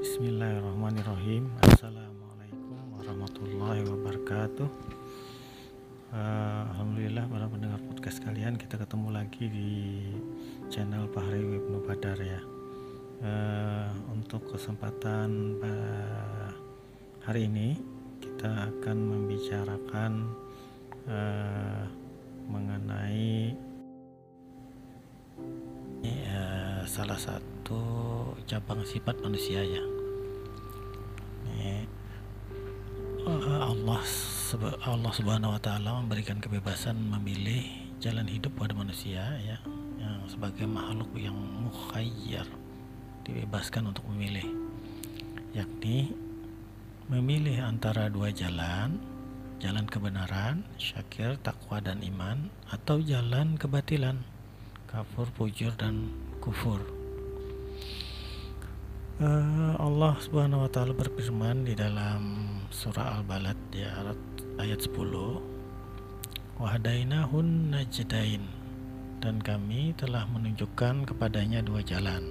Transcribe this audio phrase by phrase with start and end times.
[0.00, 1.52] Bismillahirrahmanirrahim.
[1.60, 4.68] Assalamualaikum warahmatullahi wabarakatuh.
[6.08, 9.72] Uh, Alhamdulillah para pendengar podcast kalian Kita ketemu lagi di
[10.72, 12.40] channel Fahri Ibnu Badar ya.
[13.20, 15.60] Uh, Untuk kesempatan
[17.20, 17.76] hari ini
[18.24, 20.12] Kita akan membicarakan
[21.12, 21.84] uh,
[22.48, 23.52] Mengenai
[26.08, 27.49] uh, Salah satu
[28.50, 29.82] cabang sifat manusia ya.
[33.30, 34.02] Allah
[34.82, 37.62] Allah Subhanahu wa taala memberikan kebebasan memilih
[38.02, 39.58] jalan hidup pada manusia ya
[40.02, 42.48] yang sebagai makhluk yang mukhayyar
[43.22, 44.46] dibebaskan untuk memilih.
[45.54, 46.10] Yakni
[47.06, 48.98] memilih antara dua jalan
[49.60, 54.22] jalan kebenaran syakir takwa dan iman atau jalan kebatilan
[54.88, 56.08] kafur fujur dan
[56.40, 56.99] kufur
[59.20, 63.84] uh, Allah Subhanahu wa taala berfirman di dalam surah Al-Balad di
[64.56, 64.96] ayat 10
[66.60, 68.44] Wahdainahun najdain
[69.20, 72.24] dan kami telah menunjukkan kepadanya dua jalan.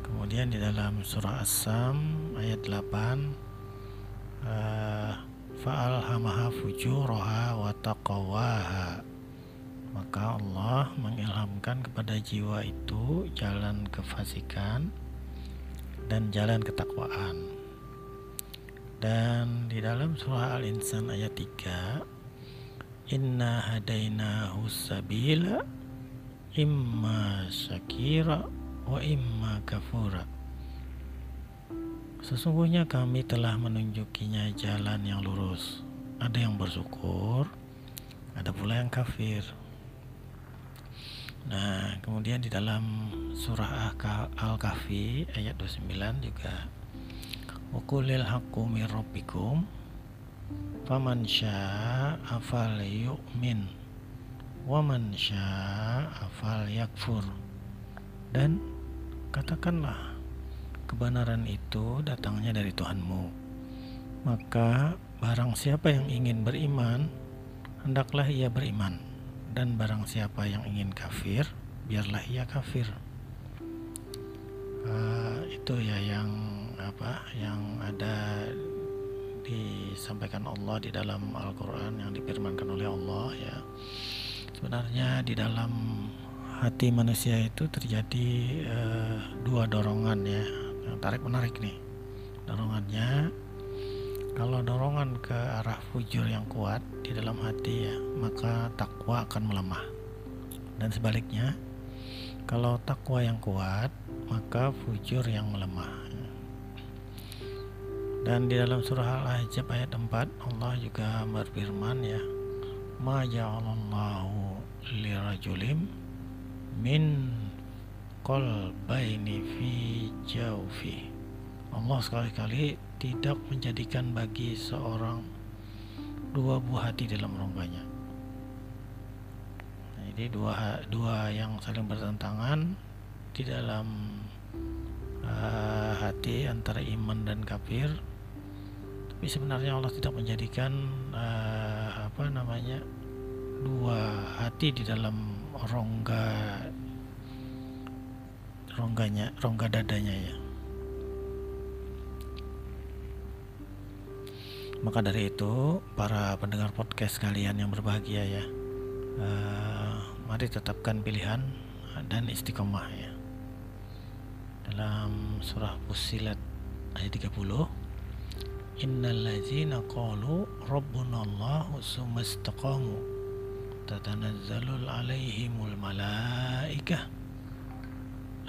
[0.00, 1.96] Kemudian di dalam surah As-Sam
[2.36, 5.12] ayat 8 uh,
[5.60, 9.04] fa'alhamaha fujuraha wa taqwaha
[9.92, 14.88] maka Allah mengilhamkan kepada jiwa itu jalan kefasikan
[16.06, 17.52] dan jalan ketakwaan.
[19.02, 25.66] Dan di dalam surah Al-Insan ayat 3, Inna hadaina husabila
[26.54, 28.46] imma syakira
[28.86, 30.24] wa imma kafura.
[32.22, 35.82] Sesungguhnya kami telah menunjukinya jalan yang lurus.
[36.22, 37.50] Ada yang bersyukur,
[38.38, 39.42] ada pula yang kafir.
[41.50, 43.90] Nah, kemudian di dalam surah
[44.38, 46.70] Al-Kahfi ayat 29 juga
[47.74, 49.66] Wakulil haqqu rabbikum
[50.86, 53.66] faman syaa'a falyu'min
[54.70, 57.26] waman syaa'a falyakfur.
[58.30, 58.62] Dan
[59.34, 60.14] katakanlah
[60.86, 63.24] kebenaran itu datangnya dari Tuhanmu.
[64.28, 67.10] Maka barang siapa yang ingin beriman
[67.82, 69.11] hendaklah ia beriman
[69.52, 71.44] dan barang siapa yang ingin kafir
[71.86, 72.88] biarlah ia kafir.
[74.82, 76.28] Uh, itu ya yang
[76.80, 78.48] apa yang ada
[79.44, 83.56] disampaikan Allah di dalam Al-Quran yang difirmankan oleh Allah ya.
[84.56, 85.70] Sebenarnya di dalam
[86.58, 88.30] hati manusia itu terjadi
[88.66, 90.44] uh, dua dorongan ya.
[90.88, 91.76] Yang tarik menarik nih.
[92.48, 93.30] Dorongannya
[94.32, 99.84] kalau dorongan ke arah fujur yang kuat di dalam hati ya, maka takwa akan melemah.
[100.80, 101.52] Dan sebaliknya,
[102.48, 103.92] kalau takwa yang kuat,
[104.32, 106.02] maka fujur yang melemah.
[108.22, 112.22] Dan di dalam surah Al-Ahzab ayat 4 Allah juga berfirman ya,
[113.02, 114.62] "Ma ja'alallahu
[114.94, 115.90] lirajulim
[116.78, 117.34] min
[118.22, 119.74] qalbaini fi
[120.22, 121.10] jawfi."
[121.74, 125.26] Allah sekali-kali tidak menjadikan bagi seorang
[126.30, 127.82] dua buah hati dalam rongganya.
[129.98, 132.78] Nah, jadi dua dua yang saling bertentangan
[133.34, 133.86] di dalam
[135.26, 137.90] uh, hati antara iman dan kafir.
[139.10, 140.70] Tapi sebenarnya Allah tidak menjadikan
[141.10, 142.78] uh, apa namanya
[143.66, 143.98] dua
[144.38, 146.30] hati di dalam rongga
[148.78, 150.41] rongganya rongga dadanya ya
[154.82, 158.44] Maka dari itu, para pendengar podcast kalian yang berbahagia ya,
[159.22, 161.38] uh, mari tetapkan pilihan
[162.10, 163.14] dan istiqomah ya.
[164.66, 166.34] Dalam surah Fusilat
[166.98, 167.30] ayat 30,
[168.82, 172.98] Innal ladzina qalu rabbuna Allah summa istaqamu
[173.86, 177.06] tatanazzalu alaihimul malaikah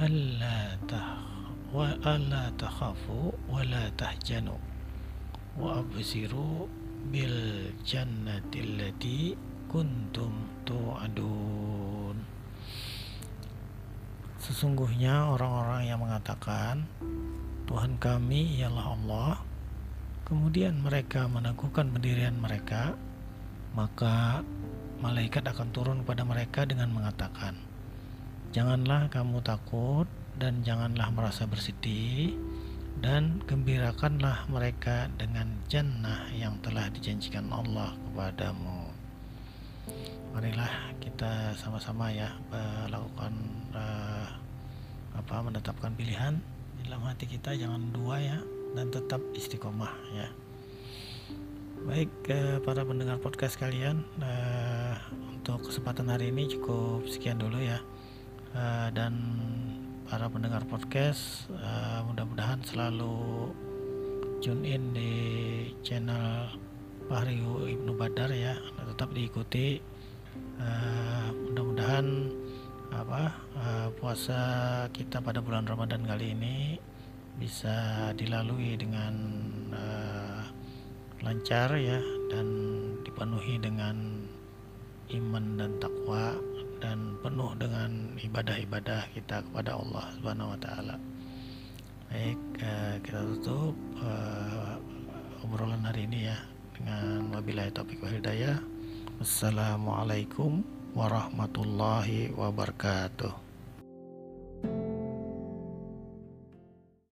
[0.01, 1.21] alla tah
[1.69, 4.72] wa alla takhafu wa la tahjanu
[5.53, 6.65] wa absiru
[7.13, 9.19] bil jannati allati
[9.69, 10.33] kuntum
[10.65, 12.17] tu'adun
[14.43, 16.83] Sesungguhnya orang-orang yang mengatakan
[17.63, 19.33] Tuhan kami ialah Allah.
[20.27, 22.95] Kemudian mereka meneguhkan pendirian mereka
[23.75, 24.39] Maka
[25.03, 27.59] malaikat akan turun kepada mereka dengan mengatakan
[28.55, 30.07] Janganlah kamu takut
[30.39, 32.39] dan janganlah merasa bersedih
[33.03, 38.87] dan gembirakanlah mereka dengan jannah yang telah dijanjikan Allah kepadamu.
[40.31, 43.35] Marilah kita sama-sama ya melakukan
[43.75, 44.27] uh,
[45.19, 46.39] apa menetapkan pilihan
[46.79, 47.51] di dalam hati kita.
[47.59, 48.39] Jangan dua ya
[48.71, 50.31] dan tetap istiqomah ya.
[51.83, 54.95] Baik eh, para pendengar podcast kalian eh,
[55.35, 57.83] untuk kesempatan hari ini cukup sekian dulu ya.
[58.55, 59.13] Eh, dan
[60.07, 61.92] para pendengar podcast eh,
[62.33, 63.53] mudah-mudahan selalu
[64.41, 65.13] tune in di
[65.85, 66.49] channel
[67.05, 68.57] Fahri Ibnu Badar ya
[68.89, 69.77] tetap diikuti
[70.57, 72.33] uh, mudah-mudahan
[72.89, 74.41] apa uh, puasa
[74.89, 76.81] kita pada bulan Ramadan kali ini
[77.37, 79.13] bisa dilalui dengan
[79.69, 80.41] uh,
[81.21, 82.01] lancar ya
[82.33, 82.49] dan
[83.05, 84.25] dipenuhi dengan
[85.13, 86.33] iman dan takwa
[86.81, 91.12] dan penuh dengan ibadah-ibadah kita kepada Allah Subhanahu wa taala.
[92.13, 94.77] Baik, uh, kita tutup uh,
[95.41, 96.37] obrolan hari ini ya
[96.77, 98.61] dengan wabillahi taufik wa.
[99.17, 100.61] Wassalamualaikum
[100.93, 103.52] warahmatullahi wabarakatuh.